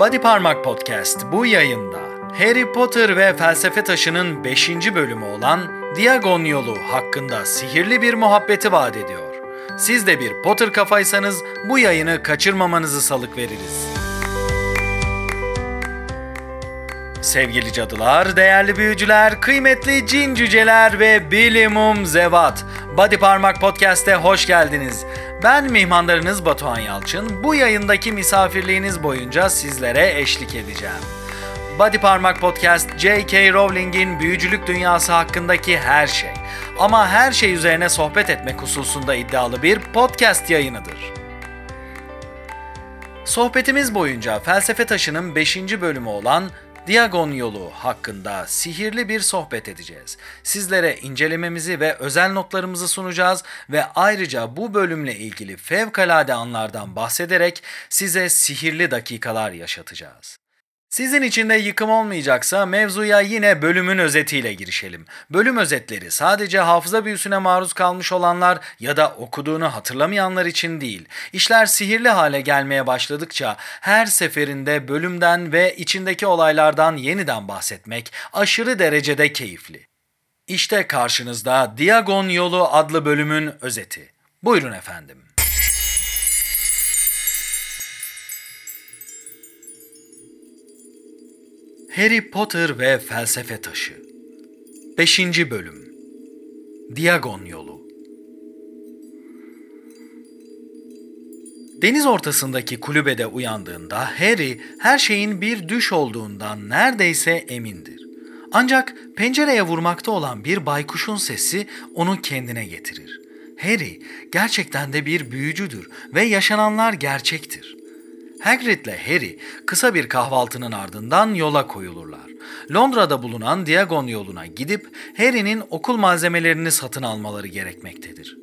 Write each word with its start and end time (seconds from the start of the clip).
Body 0.00 0.18
Parmak 0.18 0.64
Podcast 0.64 1.26
bu 1.32 1.46
yayında 1.46 1.98
Harry 2.38 2.72
Potter 2.72 3.16
ve 3.16 3.36
Felsefe 3.36 3.84
Taşı'nın 3.84 4.44
5. 4.44 4.70
bölümü 4.94 5.24
olan 5.24 5.60
Diagon 5.96 6.44
Yolu 6.44 6.78
hakkında 6.90 7.44
sihirli 7.44 8.02
bir 8.02 8.14
muhabbeti 8.14 8.72
vaat 8.72 8.96
ediyor. 8.96 9.34
Siz 9.78 10.06
de 10.06 10.20
bir 10.20 10.42
Potter 10.42 10.72
kafaysanız 10.72 11.42
bu 11.68 11.78
yayını 11.78 12.22
kaçırmamanızı 12.22 13.02
salık 13.02 13.36
veririz. 13.36 13.88
Sevgili 17.22 17.72
cadılar, 17.72 18.36
değerli 18.36 18.76
büyücüler, 18.76 19.40
kıymetli 19.40 20.06
cin 20.06 20.34
cüceler 20.34 20.98
ve 20.98 21.30
bilimum 21.30 22.06
zevat. 22.06 22.64
Body 22.96 23.16
Parmak 23.16 23.60
Podcast'e 23.60 24.14
hoş 24.14 24.46
geldiniz. 24.46 25.04
Ben 25.44 25.72
mihmandarınız 25.72 26.44
Batuhan 26.44 26.80
Yalçın. 26.80 27.44
Bu 27.44 27.54
yayındaki 27.54 28.12
misafirliğiniz 28.12 29.02
boyunca 29.02 29.50
sizlere 29.50 30.20
eşlik 30.20 30.54
edeceğim. 30.54 30.94
Body 31.78 31.98
Parmak 31.98 32.40
Podcast, 32.40 32.98
J.K. 32.98 33.52
Rowling'in 33.52 34.20
büyücülük 34.20 34.66
dünyası 34.66 35.12
hakkındaki 35.12 35.78
her 35.78 36.06
şey. 36.06 36.30
Ama 36.78 37.08
her 37.08 37.32
şey 37.32 37.52
üzerine 37.52 37.88
sohbet 37.88 38.30
etmek 38.30 38.62
hususunda 38.62 39.14
iddialı 39.14 39.62
bir 39.62 39.78
podcast 39.78 40.50
yayınıdır. 40.50 41.12
Sohbetimiz 43.24 43.94
boyunca 43.94 44.40
Felsefe 44.40 44.84
Taşı'nın 44.84 45.34
5. 45.34 45.56
bölümü 45.80 46.08
olan 46.08 46.50
Diagon 46.86 47.30
yolu 47.32 47.70
hakkında 47.74 48.46
sihirli 48.46 49.08
bir 49.08 49.20
sohbet 49.20 49.68
edeceğiz. 49.68 50.18
Sizlere 50.42 50.96
incelememizi 50.96 51.80
ve 51.80 51.94
özel 51.94 52.32
notlarımızı 52.32 52.88
sunacağız 52.88 53.44
ve 53.70 53.84
ayrıca 53.84 54.56
bu 54.56 54.74
bölümle 54.74 55.16
ilgili 55.16 55.56
fevkalade 55.56 56.34
anlardan 56.34 56.96
bahsederek 56.96 57.62
size 57.88 58.28
sihirli 58.28 58.90
dakikalar 58.90 59.52
yaşatacağız. 59.52 60.43
Sizin 60.94 61.22
için 61.22 61.48
de 61.48 61.54
yıkım 61.54 61.90
olmayacaksa 61.90 62.66
mevzuya 62.66 63.20
yine 63.20 63.62
bölümün 63.62 63.98
özetiyle 63.98 64.54
girişelim. 64.54 65.06
Bölüm 65.30 65.56
özetleri 65.56 66.10
sadece 66.10 66.58
hafıza 66.58 67.04
büyüsüne 67.04 67.38
maruz 67.38 67.72
kalmış 67.72 68.12
olanlar 68.12 68.58
ya 68.80 68.96
da 68.96 69.10
okuduğunu 69.10 69.74
hatırlamayanlar 69.74 70.46
için 70.46 70.80
değil. 70.80 71.08
İşler 71.32 71.66
sihirli 71.66 72.08
hale 72.08 72.40
gelmeye 72.40 72.86
başladıkça 72.86 73.56
her 73.80 74.06
seferinde 74.06 74.88
bölümden 74.88 75.52
ve 75.52 75.76
içindeki 75.76 76.26
olaylardan 76.26 76.96
yeniden 76.96 77.48
bahsetmek 77.48 78.12
aşırı 78.32 78.78
derecede 78.78 79.32
keyifli. 79.32 79.86
İşte 80.46 80.86
karşınızda 80.86 81.74
Diagon 81.78 82.28
Yolu 82.28 82.68
adlı 82.72 83.04
bölümün 83.04 83.52
özeti. 83.60 84.12
Buyurun 84.42 84.72
efendim. 84.72 85.33
Harry 91.96 92.30
Potter 92.30 92.78
ve 92.78 92.98
Felsefe 92.98 93.60
Taşı 93.60 93.94
5. 94.98 95.20
Bölüm 95.50 95.94
Diagon 96.96 97.44
Yolu 97.44 97.82
Deniz 101.82 102.06
ortasındaki 102.06 102.80
kulübede 102.80 103.26
uyandığında 103.26 104.20
Harry 104.20 104.60
her 104.78 104.98
şeyin 104.98 105.40
bir 105.40 105.68
düş 105.68 105.92
olduğundan 105.92 106.68
neredeyse 106.68 107.30
emindir. 107.30 108.06
Ancak 108.52 108.94
pencereye 109.16 109.62
vurmakta 109.62 110.10
olan 110.10 110.44
bir 110.44 110.66
baykuşun 110.66 111.16
sesi 111.16 111.66
onu 111.94 112.20
kendine 112.22 112.64
getirir. 112.64 113.20
Harry 113.58 114.02
gerçekten 114.32 114.92
de 114.92 115.06
bir 115.06 115.30
büyücüdür 115.30 115.88
ve 116.14 116.22
yaşananlar 116.22 116.92
gerçektir. 116.92 117.83
Hagrid 118.40 118.84
ile 118.84 118.98
Harry 119.06 119.38
kısa 119.66 119.94
bir 119.94 120.08
kahvaltının 120.08 120.72
ardından 120.72 121.34
yola 121.34 121.66
koyulurlar. 121.66 122.30
Londra'da 122.74 123.22
bulunan 123.22 123.66
Diagon 123.66 124.06
yoluna 124.06 124.46
gidip 124.46 124.88
Harry'nin 125.16 125.62
okul 125.70 125.96
malzemelerini 125.96 126.70
satın 126.70 127.02
almaları 127.02 127.46
gerekmektedir. 127.46 128.36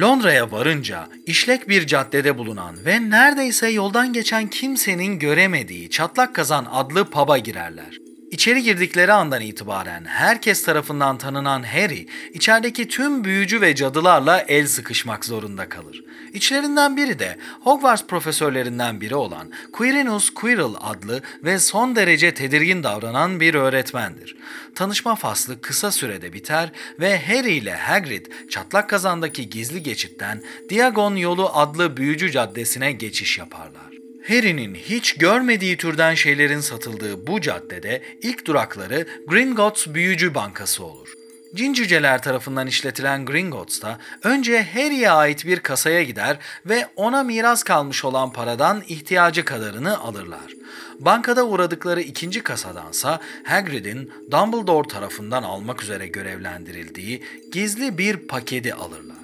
Londra'ya 0.00 0.52
varınca 0.52 1.08
işlek 1.26 1.68
bir 1.68 1.86
caddede 1.86 2.38
bulunan 2.38 2.84
ve 2.84 3.10
neredeyse 3.10 3.68
yoldan 3.68 4.12
geçen 4.12 4.46
kimsenin 4.46 5.18
göremediği 5.18 5.90
Çatlak 5.90 6.34
Kazan 6.34 6.66
adlı 6.70 7.10
pub'a 7.10 7.38
girerler. 7.38 7.98
İçeri 8.30 8.62
girdikleri 8.62 9.12
andan 9.12 9.40
itibaren 9.42 10.04
herkes 10.04 10.62
tarafından 10.62 11.18
tanınan 11.18 11.62
Harry, 11.62 12.06
içerideki 12.32 12.88
tüm 12.88 13.24
büyücü 13.24 13.60
ve 13.60 13.74
cadılarla 13.74 14.40
el 14.40 14.66
sıkışmak 14.66 15.24
zorunda 15.24 15.68
kalır. 15.68 16.04
İçlerinden 16.36 16.96
biri 16.96 17.18
de 17.18 17.36
Hogwarts 17.60 18.04
profesörlerinden 18.08 19.00
biri 19.00 19.14
olan 19.14 19.52
Quirinus 19.72 20.30
Quirrell 20.30 20.74
adlı 20.80 21.22
ve 21.44 21.58
son 21.58 21.96
derece 21.96 22.34
tedirgin 22.34 22.82
davranan 22.82 23.40
bir 23.40 23.54
öğretmendir. 23.54 24.36
Tanışma 24.74 25.14
faslı 25.14 25.60
kısa 25.60 25.92
sürede 25.92 26.32
biter 26.32 26.72
ve 27.00 27.18
Harry 27.18 27.52
ile 27.52 27.76
Hagrid 27.76 28.26
çatlak 28.50 28.90
kazandaki 28.90 29.50
gizli 29.50 29.82
geçitten 29.82 30.42
Diagon 30.70 31.16
Yolu 31.16 31.50
adlı 31.52 31.96
büyücü 31.96 32.30
caddesine 32.30 32.92
geçiş 32.92 33.38
yaparlar. 33.38 33.90
Harry'nin 34.28 34.74
hiç 34.74 35.14
görmediği 35.14 35.76
türden 35.76 36.14
şeylerin 36.14 36.60
satıldığı 36.60 37.26
bu 37.26 37.40
caddede 37.40 38.02
ilk 38.22 38.46
durakları 38.46 39.06
Gringotts 39.26 39.86
Büyücü 39.86 40.34
Bankası 40.34 40.84
olur. 40.84 41.15
Cin 41.56 41.72
cüceler 41.72 42.22
tarafından 42.22 42.66
işletilen 42.66 43.24
Gringotts'ta 43.24 43.98
önce 44.22 44.62
Harry'e 44.62 45.10
ait 45.10 45.46
bir 45.46 45.60
kasaya 45.60 46.02
gider 46.02 46.38
ve 46.66 46.88
ona 46.96 47.22
miras 47.22 47.62
kalmış 47.62 48.04
olan 48.04 48.32
paradan 48.32 48.82
ihtiyacı 48.88 49.44
kadarını 49.44 49.98
alırlar. 49.98 50.52
Bankada 51.00 51.46
uğradıkları 51.46 52.00
ikinci 52.00 52.42
kasadansa 52.42 53.20
Hagrid'in 53.44 54.12
Dumbledore 54.30 54.88
tarafından 54.88 55.42
almak 55.42 55.82
üzere 55.82 56.06
görevlendirildiği 56.06 57.22
gizli 57.52 57.98
bir 57.98 58.16
paketi 58.16 58.74
alırlar. 58.74 59.16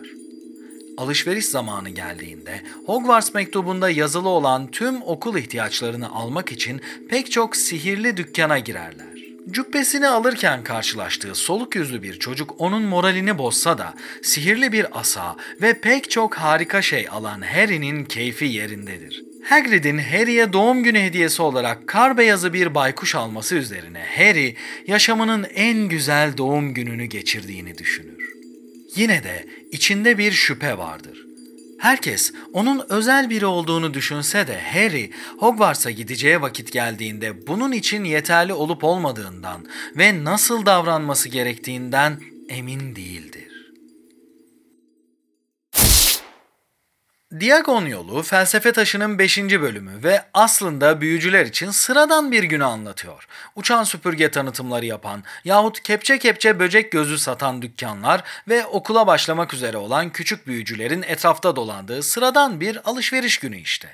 Alışveriş 0.98 1.46
zamanı 1.46 1.88
geldiğinde 1.88 2.62
Hogwarts 2.86 3.34
mektubunda 3.34 3.90
yazılı 3.90 4.28
olan 4.28 4.70
tüm 4.70 5.02
okul 5.02 5.36
ihtiyaçlarını 5.36 6.10
almak 6.10 6.52
için 6.52 6.80
pek 7.08 7.32
çok 7.32 7.56
sihirli 7.56 8.16
dükkana 8.16 8.58
girerler. 8.58 9.11
Cübbesini 9.50 10.08
alırken 10.08 10.64
karşılaştığı 10.64 11.34
soluk 11.34 11.76
yüzlü 11.76 12.02
bir 12.02 12.18
çocuk 12.18 12.54
onun 12.58 12.82
moralini 12.82 13.38
bozsa 13.38 13.78
da 13.78 13.94
sihirli 14.22 14.72
bir 14.72 15.00
asa 15.00 15.36
ve 15.62 15.80
pek 15.80 16.10
çok 16.10 16.34
harika 16.34 16.82
şey 16.82 17.08
alan 17.10 17.40
Harry'nin 17.40 18.04
keyfi 18.04 18.44
yerindedir. 18.44 19.24
Hagrid'in 19.44 19.98
Harry'e 19.98 20.52
doğum 20.52 20.82
günü 20.82 21.00
hediyesi 21.00 21.42
olarak 21.42 21.86
kar 21.86 22.18
beyazı 22.18 22.52
bir 22.52 22.74
baykuş 22.74 23.14
alması 23.14 23.54
üzerine 23.54 24.06
Harry 24.16 24.56
yaşamının 24.86 25.46
en 25.54 25.88
güzel 25.88 26.36
doğum 26.36 26.74
gününü 26.74 27.04
geçirdiğini 27.04 27.78
düşünür. 27.78 28.32
Yine 28.96 29.24
de 29.24 29.46
içinde 29.72 30.18
bir 30.18 30.32
şüphe 30.32 30.78
vardır. 30.78 31.31
Herkes 31.82 32.32
onun 32.52 32.82
özel 32.88 33.30
biri 33.30 33.46
olduğunu 33.46 33.94
düşünse 33.94 34.46
de 34.46 34.60
Harry 34.60 35.10
Hogwarts'a 35.38 35.90
gideceği 35.90 36.40
vakit 36.40 36.72
geldiğinde 36.72 37.46
bunun 37.46 37.72
için 37.72 38.04
yeterli 38.04 38.52
olup 38.52 38.84
olmadığından 38.84 39.66
ve 39.96 40.24
nasıl 40.24 40.66
davranması 40.66 41.28
gerektiğinden 41.28 42.20
emin 42.48 42.96
değildir. 42.96 43.51
Diagon 47.40 47.86
yolu 47.86 48.22
felsefe 48.22 48.72
taşının 48.72 49.18
5. 49.18 49.38
bölümü 49.38 50.02
ve 50.02 50.24
aslında 50.34 51.00
büyücüler 51.00 51.46
için 51.46 51.70
sıradan 51.70 52.32
bir 52.32 52.42
günü 52.42 52.64
anlatıyor. 52.64 53.26
Uçan 53.56 53.84
süpürge 53.84 54.30
tanıtımları 54.30 54.86
yapan 54.86 55.24
yahut 55.44 55.82
kepçe 55.82 56.18
kepçe 56.18 56.58
böcek 56.58 56.92
gözü 56.92 57.18
satan 57.18 57.62
dükkanlar 57.62 58.22
ve 58.48 58.66
okula 58.66 59.06
başlamak 59.06 59.54
üzere 59.54 59.76
olan 59.76 60.10
küçük 60.10 60.46
büyücülerin 60.46 61.02
etrafta 61.02 61.56
dolandığı 61.56 62.02
sıradan 62.02 62.60
bir 62.60 62.90
alışveriş 62.90 63.38
günü 63.38 63.58
işte. 63.58 63.88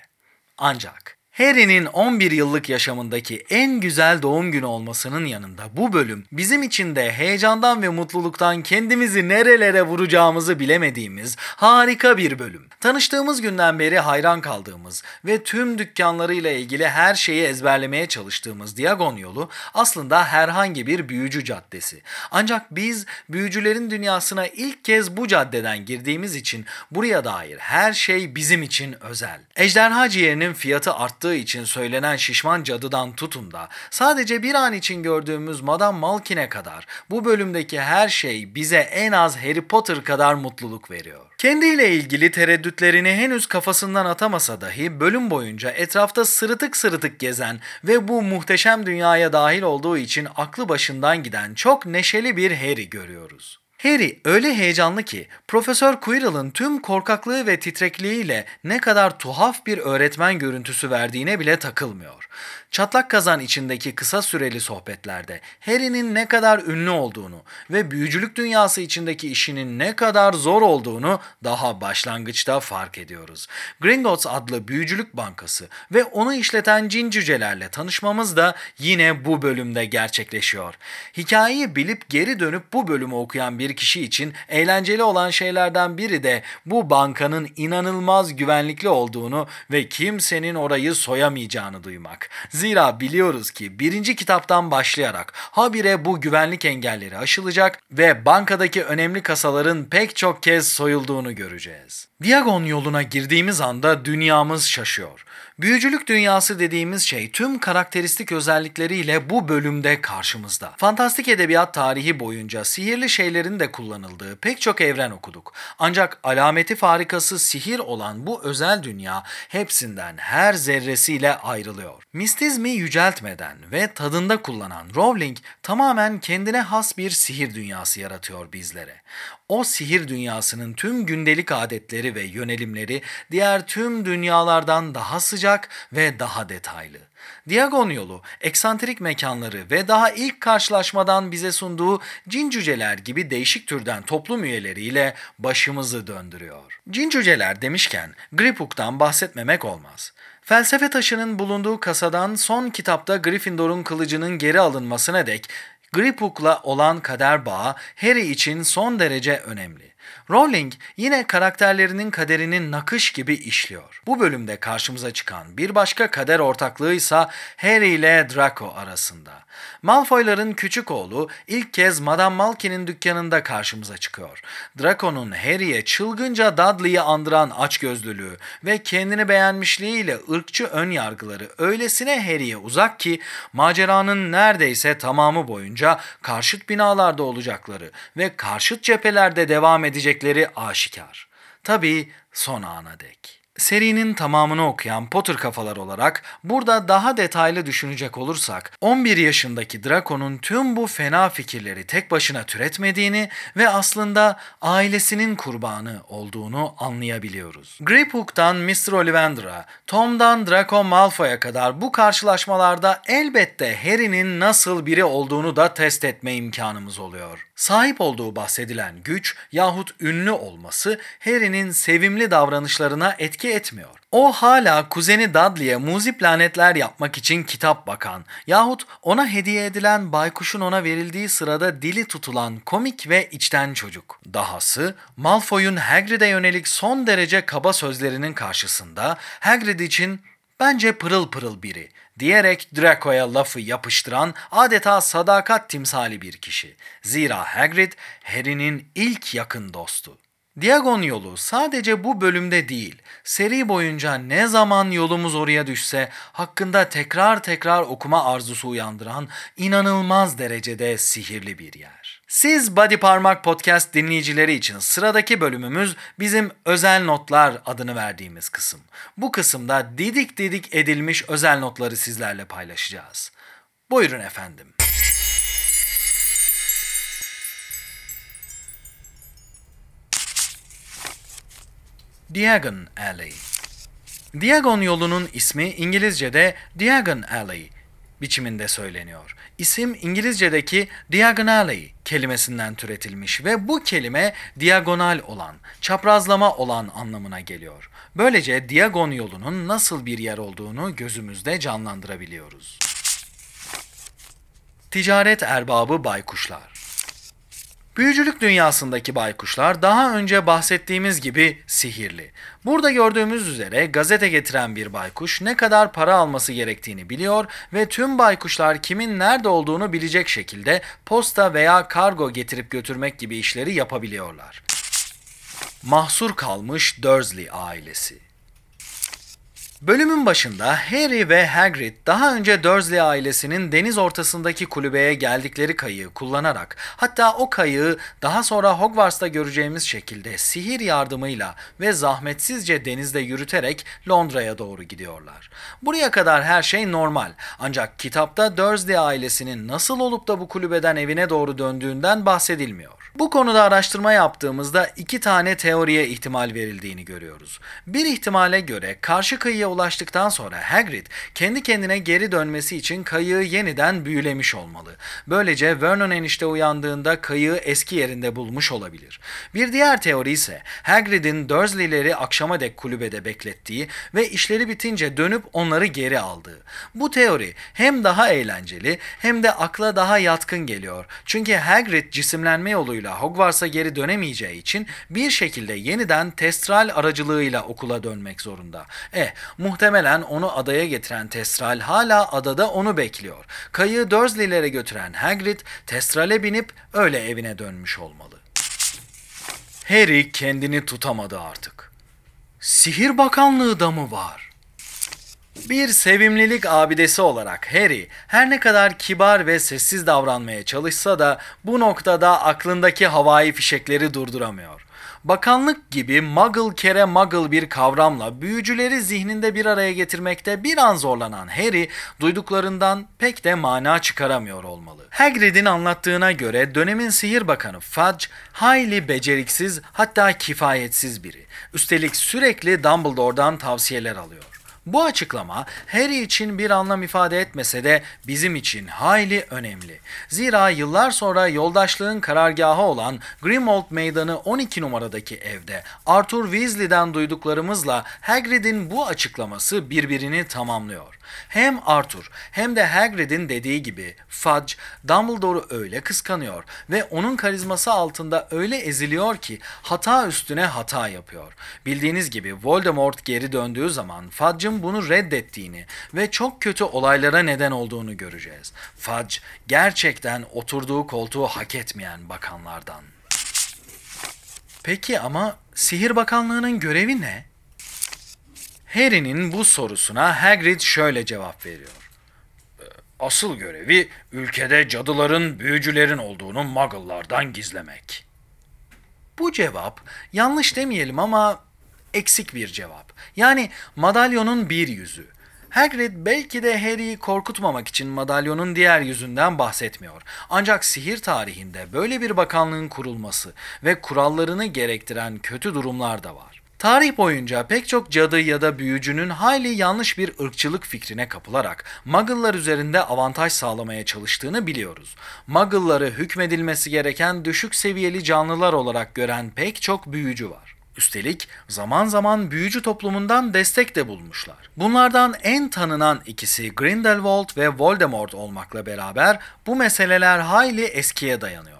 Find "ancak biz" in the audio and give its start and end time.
22.30-23.06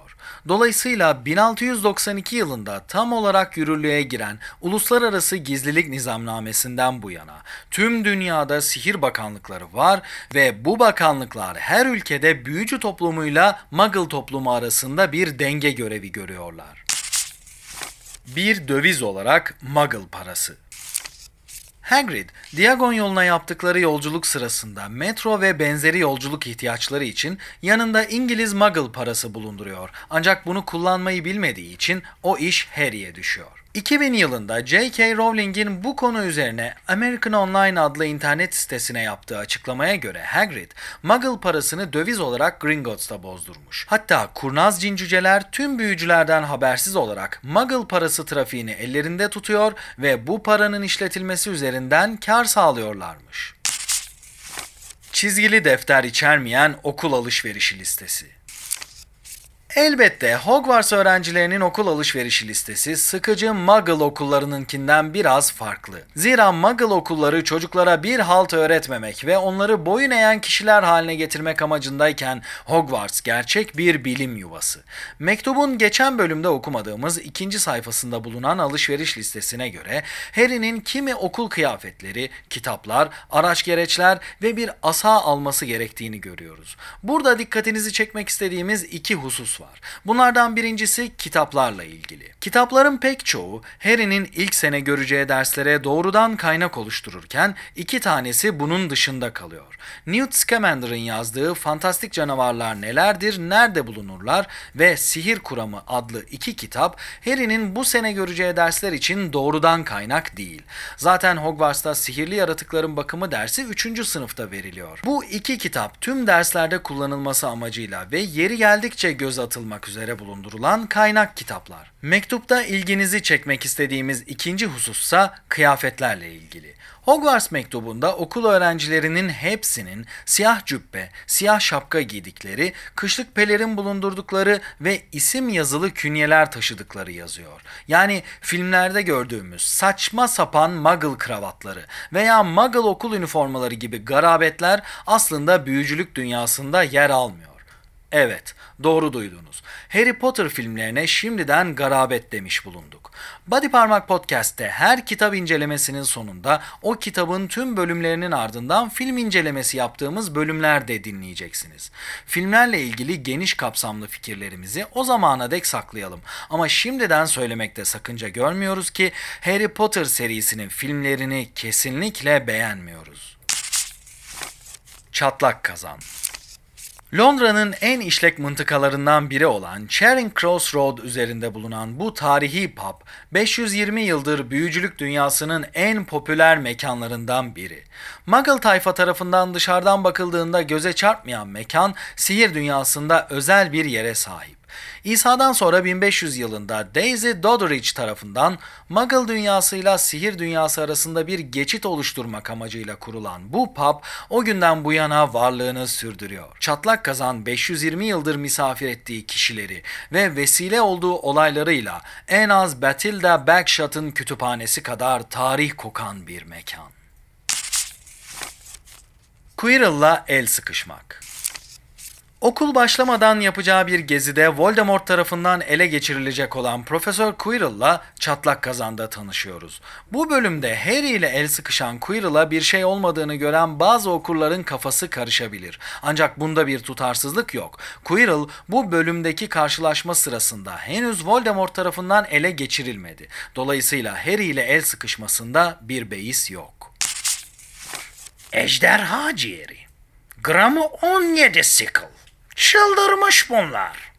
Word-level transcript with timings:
Dolayısıyla 0.49 1.25
1692 1.25 2.37
yılında 2.37 2.81
tam 2.89 3.13
olarak 3.13 3.57
yürürlüğe 3.57 4.03
giren 4.03 4.39
Uluslararası 4.61 5.37
Gizlilik 5.37 5.89
Nizamnamesi'nden 5.89 7.03
bu 7.03 7.11
yana 7.11 7.43
tüm 7.71 8.05
dünyada 8.05 8.61
sihir 8.61 9.03
bakanlıkları 9.03 9.73
var 9.73 10.03
ve 10.35 10.65
bu 10.65 10.79
bakanlıklar 10.79 11.57
her 11.57 11.87
ülkede 11.87 12.45
büyücü 12.45 12.81
toplumuyla 12.81 13.61
Muggle 13.71 14.09
toplumu 14.09 14.53
arasında 14.53 15.13
bir 15.13 15.39
denge 15.39 15.71
görevi 15.71 16.13
görüyorlar. 16.13 16.85
Bir 18.27 18.69
döviz 18.69 19.03
olarak 19.03 19.59
Muggle 19.63 20.07
parası. 20.13 20.57
Hagrid, 21.89 22.29
Diagon 22.57 22.93
yoluna 22.93 23.25
yaptıkları 23.25 23.81
yolculuk 23.81 24.27
sırasında 24.27 24.89
metro 24.89 25.41
ve 25.41 25.59
benzeri 25.59 25.99
yolculuk 25.99 26.47
ihtiyaçları 26.47 27.05
için 27.05 27.39
yanında 27.63 28.05
İngiliz 28.05 28.55
Muggle 28.55 28.93
parası 28.93 29.35
bulunduruyor. 29.35 29.91
Ancak 30.11 30.47
bunu 30.47 30.65
kullanmayı 30.65 31.25
bilmediği 31.25 31.75
için 31.75 32.03
o 32.23 32.39
iş 32.39 32.69
Harry'e 32.69 33.15
düşüyor. 33.15 33.58
2000 33.79 34.13
yılında 34.13 34.67
J.K. 34.67 35.17
Rowling'in 35.17 35.85
bu 35.85 35.97
konu 35.97 36.25
üzerine 36.25 36.75
American 36.89 37.33
Online 37.33 37.81
adlı 37.81 38.05
internet 38.05 38.55
sitesine 38.55 39.03
yaptığı 39.03 39.39
açıklamaya 39.39 39.95
göre 39.95 40.23
Hagrid, 40.23 40.71
Muggle 41.03 41.41
parasını 41.41 41.93
döviz 41.93 42.21
olarak 42.21 42.61
Gringotts'ta 42.61 43.23
bozdurmuş. 43.23 43.87
Hatta 43.89 44.31
kurnaz 44.35 44.83
cincüceler 44.83 45.51
tüm 45.51 45.79
büyücülerden 45.79 46.43
habersiz 46.43 46.97
olarak 46.97 47.41
Muggle 47.43 47.89
parası 47.89 48.27
trafiğini 48.27 48.71
ellerinde 48.71 49.31
tutuyor 49.31 49.73
ve 49.99 50.27
bu 50.27 50.43
paranın 50.43 50.83
işletilmesi 50.83 51.51
üzerinden 51.51 52.17
kar 52.17 52.45
sağlıyorlarmış. 52.45 53.55
Çizgili 55.13 55.65
defter 55.65 56.05
içermeyen 56.05 56.77
okul 56.83 57.13
alışverişi 57.13 57.79
listesi. 57.79 58.38
Elbette 59.77 60.35
Hogwarts 60.35 60.93
öğrencilerinin 60.93 61.61
okul 61.61 61.87
alışverişi 61.87 62.49
listesi 62.49 62.97
sıkıcı 62.97 63.55
Muggle 63.55 63.93
okullarınınkinden 63.93 65.15
biraz 65.15 65.53
farklı. 65.53 66.03
Zira 66.17 66.53
Muggle 66.53 66.85
okulları 66.85 67.45
çocuklara 67.45 68.03
bir 68.03 68.21
halt 68.21 68.55
öğretmemek 68.55 69.25
ve 69.27 69.39
onları 69.39 69.87
boyun 69.87 70.11
eğen 70.11 70.41
kişiler 70.41 70.83
haline 70.83 71.15
getirmek 71.15 71.63
amacındayken 71.63 72.43
Hogwarts 72.65 73.21
gerçek 73.21 73.77
bir 73.77 74.05
bilim 74.05 74.37
yuvası. 74.37 74.81
Mektubun 75.19 75.79
geçen 75.79 76.19
bölümde 76.19 76.49
okumadığımız 76.49 77.19
ikinci 77.19 77.59
sayfasında 77.59 78.25
bulunan 78.25 78.59
alışveriş 78.59 79.19
listesine 79.19 79.69
göre 79.69 80.03
Harry'nin 80.35 80.81
kimi 80.81 81.15
okul 81.15 81.49
kıyafetleri, 81.49 82.31
kitaplar, 82.51 83.09
araç 83.31 83.63
gereçler 83.63 84.19
ve 84.43 84.57
bir 84.57 84.71
asa 84.83 85.11
alması 85.11 85.67
gerektiğini 85.67 86.21
görüyoruz. 86.21 86.77
Burada 87.03 87.39
dikkatinizi 87.39 87.93
çekmek 87.93 88.29
istediğimiz 88.29 88.85
iki 88.85 89.15
husus 89.15 89.58
var. 89.61 89.81
Bunlardan 90.07 90.57
birincisi 90.57 91.17
kitaplarla 91.17 91.85
ilgili. 91.85 92.33
Kitapların 92.41 92.99
pek 92.99 93.25
çoğu 93.25 93.63
Harry'nin 93.79 94.31
ilk 94.35 94.55
sene 94.55 94.81
göreceği 94.81 95.29
derslere 95.29 95.85
doğrudan 95.85 96.37
kaynak 96.37 96.79
oluştururken 96.79 97.55
iki 97.77 98.01
tanesi 98.01 98.61
bunun 98.61 98.91
dışında 98.91 99.33
kalıyor. 99.33 99.79
Newt 100.07 100.35
Scamander'ın 100.35 100.95
yazdığı 100.95 101.55
Fantastik 101.55 102.13
Canavarlar 102.13 102.81
Nelerdir, 102.81 103.39
Nerede 103.39 103.87
Bulunurlar 103.87 104.47
ve 104.77 104.97
Sihir 104.97 105.39
Kuramı 105.39 105.83
adlı 105.87 106.23
iki 106.31 106.57
kitap 106.57 107.01
Harry'nin 107.25 107.77
bu 107.77 107.85
sene 107.85 108.13
göreceği 108.13 108.57
dersler 108.57 108.93
için 108.93 109.33
doğrudan 109.33 109.85
kaynak 109.85 110.37
değil. 110.37 110.63
Zaten 110.97 111.37
Hogwarts'ta 111.37 111.95
sihirli 111.95 112.35
yaratıkların 112.35 112.97
bakımı 112.97 113.31
dersi 113.31 113.63
3. 113.65 114.07
sınıfta 114.07 114.51
veriliyor. 114.51 115.01
Bu 115.05 115.25
iki 115.25 115.59
kitap 115.59 116.01
tüm 116.01 116.27
derslerde 116.27 116.83
kullanılması 116.83 117.49
amacıyla 117.49 118.11
ve 118.13 118.21
yeri 118.21 118.57
geldikçe 118.57 119.13
göz 119.13 119.39
atılmak 119.49 119.89
üzere 119.89 120.19
bulundurulan 120.19 120.87
kaynak 120.87 121.37
kitaplar. 121.37 121.91
Mektupta 122.03 122.63
ilginizi 122.63 123.23
çekmek 123.23 123.65
istediğimiz 123.65 124.25
ikinci 124.27 124.67
husussa 124.67 125.35
kıyafetlerle 125.49 126.33
ilgili. 126.33 126.75
Hogwarts 127.03 127.51
mektubunda 127.51 128.17
okul 128.17 128.45
öğrencilerinin 128.45 129.29
hepsinin 129.29 130.07
siyah 130.27 130.65
cübbe, 130.65 131.11
siyah 131.27 131.61
şapka 131.61 132.01
giydikleri, 132.01 132.73
kışlık 132.95 133.35
pelerin 133.35 133.77
bulundurdukları 133.77 134.61
ve 134.81 135.03
isim 135.13 135.49
yazılı 135.49 135.91
künyeler 135.91 136.53
taşıdıkları 136.53 137.13
yazıyor. 137.13 137.63
Yani 137.89 138.23
filmlerde 138.41 139.03
gördüğümüz 139.03 139.63
saçma 139.63 140.29
sapan 140.29 140.71
muggle 140.71 141.19
kravatları 141.19 141.85
veya 142.13 142.43
muggle 142.43 142.79
okul 142.79 143.15
üniformaları 143.15 143.75
gibi 143.75 144.05
garabetler 144.05 144.83
aslında 145.07 145.67
büyücülük 145.67 146.15
dünyasında 146.15 146.83
yer 146.83 147.11
almıyor. 147.11 147.48
Evet, 148.13 148.55
doğru 148.83 149.13
duydunuz. 149.13 149.63
Harry 149.89 150.13
Potter 150.13 150.49
filmlerine 150.49 151.07
şimdiden 151.07 151.75
garabet 151.75 152.33
demiş 152.33 152.65
bulunduk. 152.65 153.11
Body 153.47 153.69
Parmak 153.69 154.09
Podcast'te 154.09 154.69
her 154.69 155.07
kitap 155.07 155.35
incelemesinin 155.35 156.03
sonunda 156.03 156.63
o 156.83 156.95
kitabın 156.95 157.47
tüm 157.47 157.77
bölümlerinin 157.77 158.31
ardından 158.31 158.89
film 158.89 159.19
incelemesi 159.19 159.77
yaptığımız 159.77 160.35
bölümler 160.35 160.89
de 160.89 161.05
dinleyeceksiniz. 161.05 161.91
Filmlerle 162.27 162.83
ilgili 162.83 163.23
geniş 163.23 163.55
kapsamlı 163.55 164.07
fikirlerimizi 164.07 164.87
o 164.95 165.05
zamana 165.05 165.51
dek 165.51 165.67
saklayalım. 165.67 166.21
Ama 166.51 166.69
şimdiden 166.69 167.25
söylemekte 167.25 167.85
sakınca 167.85 168.29
görmüyoruz 168.29 168.91
ki 168.91 169.13
Harry 169.41 169.69
Potter 169.69 170.05
serisinin 170.05 170.69
filmlerini 170.69 171.51
kesinlikle 171.55 172.47
beğenmiyoruz. 172.47 173.39
Çatlak 175.13 175.65
kazan. 175.65 175.99
Londra'nın 177.15 177.75
en 177.81 178.01
işlek 178.01 178.39
mıntıkalarından 178.39 179.31
biri 179.31 179.47
olan 179.47 179.87
Charing 179.87 180.41
Cross 180.41 180.75
Road 180.75 180.99
üzerinde 180.99 181.55
bulunan 181.55 182.01
bu 182.01 182.15
tarihi 182.15 182.75
pub, 182.75 183.07
520 183.33 184.01
yıldır 184.03 184.51
büyücülük 184.51 184.99
dünyasının 184.99 185.65
en 185.75 186.05
popüler 186.05 186.59
mekanlarından 186.59 187.57
biri. 187.57 187.85
Muggle 188.27 188.61
tayfa 188.61 188.95
tarafından 188.95 189.55
dışarıdan 189.55 190.05
bakıldığında 190.05 190.63
göze 190.63 190.93
çarpmayan 190.93 191.49
mekan, 191.49 191.95
sihir 192.17 192.55
dünyasında 192.55 193.27
özel 193.31 193.73
bir 193.73 193.85
yere 193.85 194.15
sahip. 194.15 194.58
İsa'dan 195.05 195.53
sonra 195.53 195.85
1500 195.85 196.37
yılında 196.37 196.95
Daisy 196.95 197.31
Doddridge 197.43 197.89
tarafından 197.95 198.59
Muggle 198.89 199.29
dünyasıyla 199.29 199.99
sihir 199.99 200.39
dünyası 200.39 200.83
arasında 200.83 201.27
bir 201.27 201.39
geçit 201.39 201.87
oluşturmak 201.87 202.51
amacıyla 202.51 202.97
kurulan 202.97 203.53
bu 203.53 203.75
pub 203.75 203.95
o 204.31 204.45
günden 204.45 204.85
bu 204.85 204.93
yana 204.93 205.35
varlığını 205.35 205.89
sürdürüyor. 205.89 206.57
Çatlak 206.61 207.05
kazan 207.05 207.47
520 207.47 208.07
yıldır 208.07 208.37
misafir 208.37 208.89
ettiği 208.89 209.27
kişileri 209.27 209.83
ve 210.13 210.37
vesile 210.37 210.81
olduğu 210.81 211.15
olaylarıyla 211.15 212.03
en 212.29 212.49
az 212.49 212.83
Batilda 212.83 213.47
Bagshot'ın 213.47 214.11
kütüphanesi 214.11 214.83
kadar 214.83 215.31
tarih 215.31 215.73
kokan 215.77 216.27
bir 216.27 216.43
mekan. 216.43 216.91
Quirrell'la 219.57 220.25
el 220.29 220.47
sıkışmak 220.47 221.28
Okul 222.41 222.75
başlamadan 222.75 223.41
yapacağı 223.41 223.87
bir 223.87 223.99
gezide 223.99 224.49
Voldemort 224.49 225.07
tarafından 225.07 225.61
ele 225.61 225.87
geçirilecek 225.87 226.57
olan 226.57 226.85
Profesör 226.85 227.33
Quirrell'la 227.33 228.03
çatlak 228.21 228.63
kazanda 228.63 229.11
tanışıyoruz. 229.11 229.81
Bu 230.13 230.31
bölümde 230.31 230.77
Harry 230.77 231.11
ile 231.11 231.29
el 231.29 231.49
sıkışan 231.49 231.99
Quirrell'a 231.99 232.51
bir 232.51 232.61
şey 232.61 232.85
olmadığını 232.85 233.35
gören 233.35 233.81
bazı 233.81 234.11
okurların 234.11 234.63
kafası 234.63 235.11
karışabilir. 235.11 235.79
Ancak 236.03 236.41
bunda 236.41 236.67
bir 236.67 236.79
tutarsızlık 236.79 237.55
yok. 237.55 237.79
Quirrell 238.05 238.49
bu 238.69 238.93
bölümdeki 238.93 239.49
karşılaşma 239.49 240.15
sırasında 240.15 240.77
henüz 240.77 241.27
Voldemort 241.27 241.75
tarafından 241.75 242.27
ele 242.31 242.51
geçirilmedi. 242.51 243.29
Dolayısıyla 243.57 244.27
Harry 244.27 244.45
ile 244.45 244.63
el 244.63 244.83
sıkışmasında 244.83 245.79
bir 245.83 246.11
beis 246.11 246.51
yok. 246.51 246.95
Ejderha 248.53 249.37
ciğeri. 249.37 249.79
Gramı 250.43 250.85
17 250.85 251.65
sickle. 251.65 252.09
Çıldırmış 252.59 253.51
bunlar. 253.51 254.13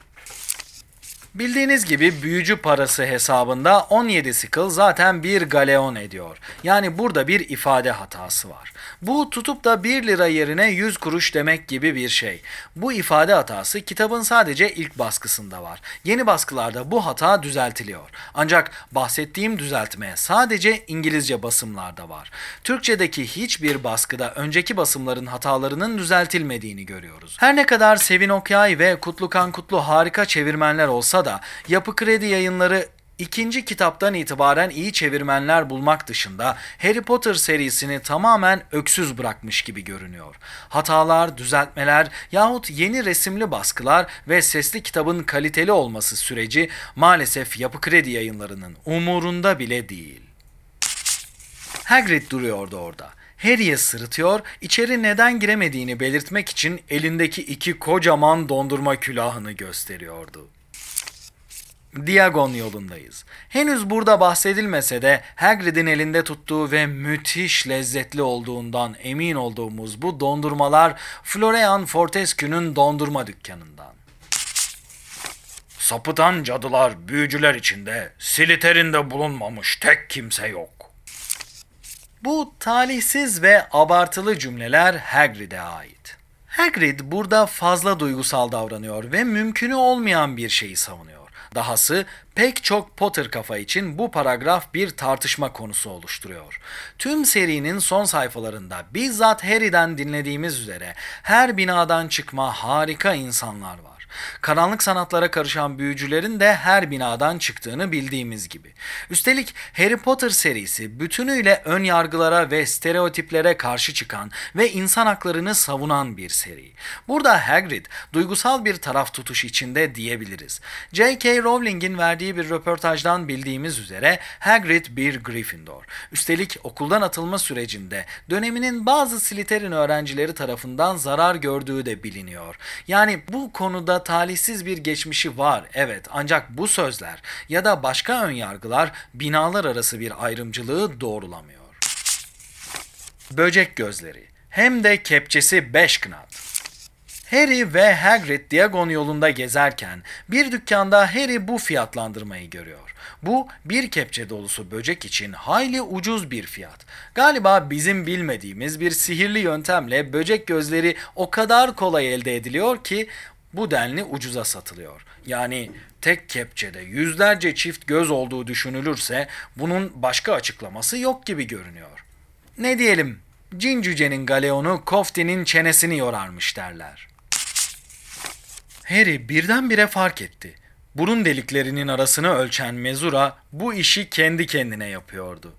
Bildiğiniz 1.35 1.85
gibi 1.85 2.21
büyücü 2.21 2.55
parası 2.55 3.05
hesabında 3.05 3.79
17 3.89 4.33
sickle 4.33 4.69
zaten 4.69 5.23
bir 5.23 5.41
galeon 5.41 5.95
ediyor. 5.95 6.37
Yani 6.63 6.97
burada 6.97 7.27
bir 7.27 7.49
ifade 7.49 7.91
hatası 7.91 8.49
var. 8.49 8.73
Bu 9.01 9.29
tutup 9.29 9.63
da 9.63 9.83
1 9.83 10.07
lira 10.07 10.27
yerine 10.27 10.69
100 10.69 10.97
kuruş 10.97 11.33
demek 11.33 11.67
gibi 11.67 11.95
bir 11.95 12.09
şey. 12.09 12.41
Bu 12.75 12.93
ifade 12.93 13.33
hatası 13.33 13.81
kitabın 13.81 14.21
sadece 14.21 14.73
ilk 14.73 14.99
baskısında 14.99 15.63
var. 15.63 15.81
Yeni 16.03 16.27
baskılarda 16.27 16.91
bu 16.91 17.05
hata 17.05 17.43
düzeltiliyor. 17.43 18.09
Ancak 18.33 18.71
bahsettiğim 18.91 19.59
düzeltme 19.59 20.13
sadece 20.15 20.83
İngilizce 20.87 21.43
basımlarda 21.43 22.09
var. 22.09 22.31
Türkçedeki 22.63 23.27
hiçbir 23.27 23.83
baskıda 23.83 24.33
önceki 24.33 24.77
basımların 24.77 25.25
hatalarının 25.25 25.97
düzeltilmediğini 25.97 26.85
görüyoruz. 26.85 27.37
Her 27.39 27.55
ne 27.55 27.65
kadar 27.65 27.95
Sevin 27.95 28.29
Okyay 28.29 28.79
ve 28.79 28.99
Kutlukan 28.99 29.51
Kutlu 29.51 29.79
harika 29.79 30.25
çevirmenler 30.25 30.87
olsa 30.87 31.25
da 31.25 31.41
Yapı 31.67 31.95
Kredi 31.95 32.25
yayınları 32.25 32.89
ikinci 33.19 33.65
kitaptan 33.65 34.13
itibaren 34.13 34.69
iyi 34.69 34.93
çevirmenler 34.93 35.69
bulmak 35.69 36.07
dışında 36.07 36.57
Harry 36.77 37.01
Potter 37.01 37.33
serisini 37.33 37.99
tamamen 37.99 38.63
öksüz 38.71 39.17
bırakmış 39.17 39.61
gibi 39.61 39.83
görünüyor. 39.83 40.35
Hatalar, 40.69 41.37
düzeltmeler 41.37 42.07
yahut 42.31 42.69
yeni 42.69 43.05
resimli 43.05 43.51
baskılar 43.51 44.07
ve 44.27 44.41
sesli 44.41 44.83
kitabın 44.83 45.23
kaliteli 45.23 45.71
olması 45.71 46.15
süreci 46.15 46.69
maalesef 46.95 47.59
Yapı 47.59 47.81
Kredi 47.81 48.09
yayınlarının 48.11 48.77
umurunda 48.85 49.59
bile 49.59 49.89
değil. 49.89 50.21
Hagrid 51.83 52.29
duruyordu 52.29 52.77
orada. 52.77 53.09
Harry'e 53.37 53.77
sırıtıyor, 53.77 54.39
içeri 54.61 55.03
neden 55.03 55.39
giremediğini 55.39 55.99
belirtmek 55.99 56.49
için 56.49 56.81
elindeki 56.89 57.41
iki 57.41 57.79
kocaman 57.79 58.49
dondurma 58.49 58.95
külahını 58.95 59.51
gösteriyordu. 59.51 60.47
Diagon 61.95 62.53
yolundayız. 62.53 63.25
Henüz 63.49 63.89
burada 63.89 64.19
bahsedilmese 64.19 65.01
de 65.01 65.21
Hagrid'in 65.35 65.85
elinde 65.85 66.23
tuttuğu 66.23 66.71
ve 66.71 66.85
müthiş 66.85 67.67
lezzetli 67.67 68.21
olduğundan 68.21 68.95
emin 69.03 69.35
olduğumuz 69.35 70.01
bu 70.01 70.19
dondurmalar 70.19 70.99
Florian 71.23 71.85
Fortescue'nun 71.85 72.75
dondurma 72.75 73.27
dükkanından. 73.27 73.93
Sapıtan 75.79 76.43
cadılar, 76.43 77.07
büyücüler 77.07 77.55
içinde 77.55 78.13
Slytherin'de 78.19 79.11
bulunmamış 79.11 79.75
tek 79.75 80.09
kimse 80.09 80.47
yok. 80.47 80.91
Bu 82.23 82.53
talihsiz 82.59 83.41
ve 83.41 83.67
abartılı 83.71 84.39
cümleler 84.39 84.93
Hagrid'e 84.93 85.61
ait. 85.61 86.17
Hagrid 86.47 86.99
burada 87.03 87.45
fazla 87.45 87.99
duygusal 87.99 88.51
davranıyor 88.51 89.11
ve 89.11 89.23
mümkünü 89.23 89.75
olmayan 89.75 90.37
bir 90.37 90.49
şeyi 90.49 90.75
savunuyor. 90.75 91.18
Dahası 91.55 92.05
pek 92.35 92.63
çok 92.63 92.97
Potter 92.97 93.31
kafa 93.31 93.57
için 93.57 93.97
bu 93.97 94.11
paragraf 94.11 94.73
bir 94.73 94.89
tartışma 94.89 95.53
konusu 95.53 95.89
oluşturuyor. 95.89 96.61
Tüm 96.97 97.25
serinin 97.25 97.79
son 97.79 98.05
sayfalarında 98.05 98.85
bizzat 98.93 99.43
Harry'den 99.43 99.97
dinlediğimiz 99.97 100.59
üzere 100.59 100.93
her 101.23 101.57
binadan 101.57 102.07
çıkma 102.07 102.51
harika 102.53 103.13
insanlar 103.13 103.79
var. 103.79 103.98
Karanlık 104.41 104.83
sanatlara 104.83 105.31
karışan 105.31 105.79
büyücülerin 105.79 106.39
de 106.39 106.55
her 106.55 106.91
binadan 106.91 107.37
çıktığını 107.37 107.91
bildiğimiz 107.91 108.49
gibi. 108.49 108.73
Üstelik 109.09 109.55
Harry 109.73 109.97
Potter 109.97 110.29
serisi 110.29 110.99
bütünüyle 110.99 111.61
ön 111.65 111.83
yargılara 111.83 112.51
ve 112.51 112.65
stereotiplere 112.65 113.57
karşı 113.57 113.93
çıkan 113.93 114.31
ve 114.55 114.71
insan 114.71 115.05
haklarını 115.05 115.55
savunan 115.55 116.17
bir 116.17 116.29
seri. 116.29 116.71
Burada 117.07 117.49
Hagrid 117.49 117.85
duygusal 118.13 118.65
bir 118.65 118.75
taraf 118.75 119.13
tutuş 119.13 119.45
içinde 119.45 119.95
diyebiliriz. 119.95 120.61
J.K. 120.93 121.43
Rowling'in 121.43 121.97
verdiği 121.97 122.37
bir 122.37 122.49
röportajdan 122.49 123.27
bildiğimiz 123.27 123.79
üzere 123.79 124.19
Hagrid 124.39 124.85
bir 124.89 125.23
Gryffindor. 125.23 125.83
Üstelik 126.11 126.57
okuldan 126.63 127.01
atılma 127.01 127.39
sürecinde 127.39 128.05
döneminin 128.29 128.85
bazı 128.85 129.19
Slytherin 129.19 129.71
öğrencileri 129.71 130.33
tarafından 130.33 130.97
zarar 130.97 131.35
gördüğü 131.35 131.85
de 131.85 132.03
biliniyor. 132.03 132.55
Yani 132.87 133.21
bu 133.31 133.53
konuda 133.53 133.98
talihsiz 134.03 134.65
bir 134.65 134.77
geçmişi 134.77 135.37
var 135.37 135.63
evet 135.73 136.05
ancak 136.11 136.49
bu 136.49 136.67
sözler 136.67 137.21
ya 137.49 137.65
da 137.65 137.83
başka 137.83 138.23
önyargılar 138.23 138.91
binalar 139.13 139.65
arası 139.65 139.99
bir 139.99 140.25
ayrımcılığı 140.25 141.01
doğrulamıyor. 141.01 141.59
Böcek 143.31 143.75
gözleri 143.75 144.27
hem 144.49 144.83
de 144.83 145.03
kepçesi 145.03 145.73
5 145.73 145.97
knat. 145.97 146.49
Harry 147.31 147.73
ve 147.73 147.95
Hagrid 147.95 148.51
Diagon 148.51 148.89
yolunda 148.89 149.29
gezerken 149.29 150.03
bir 150.29 150.51
dükkanda 150.51 151.15
Harry 151.15 151.47
bu 151.47 151.57
fiyatlandırmayı 151.57 152.49
görüyor. 152.49 152.95
Bu 153.23 153.47
bir 153.65 153.91
kepçe 153.91 154.29
dolusu 154.29 154.71
böcek 154.71 155.05
için 155.05 155.33
hayli 155.33 155.81
ucuz 155.81 156.31
bir 156.31 156.43
fiyat. 156.43 156.85
Galiba 157.15 157.69
bizim 157.69 158.07
bilmediğimiz 158.07 158.79
bir 158.79 158.91
sihirli 158.91 159.39
yöntemle 159.39 160.13
böcek 160.13 160.47
gözleri 160.47 160.95
o 161.15 161.29
kadar 161.29 161.75
kolay 161.75 162.13
elde 162.13 162.35
ediliyor 162.35 162.83
ki 162.83 163.07
bu 163.53 163.71
denli 163.71 164.03
ucuza 164.03 164.43
satılıyor. 164.43 165.05
Yani 165.25 165.71
tek 166.01 166.29
kepçede 166.29 166.79
yüzlerce 166.79 167.55
çift 167.55 167.87
göz 167.87 168.11
olduğu 168.11 168.47
düşünülürse 168.47 169.27
bunun 169.57 169.91
başka 169.95 170.33
açıklaması 170.33 170.97
yok 170.97 171.25
gibi 171.25 171.47
görünüyor. 171.47 172.05
Ne 172.57 172.79
diyelim, 172.79 173.19
cin 173.57 173.81
cücenin 173.81 174.25
galeonu 174.25 174.81
koftinin 174.85 175.43
çenesini 175.43 175.97
yorarmış 175.97 176.57
derler. 176.57 177.07
Harry 178.85 179.29
birdenbire 179.29 179.87
fark 179.87 180.21
etti. 180.21 180.55
Burun 180.95 181.25
deliklerinin 181.25 181.87
arasını 181.87 182.33
ölçen 182.33 182.75
mezura 182.75 183.37
bu 183.51 183.73
işi 183.73 184.09
kendi 184.09 184.45
kendine 184.45 184.87
yapıyordu. 184.87 185.53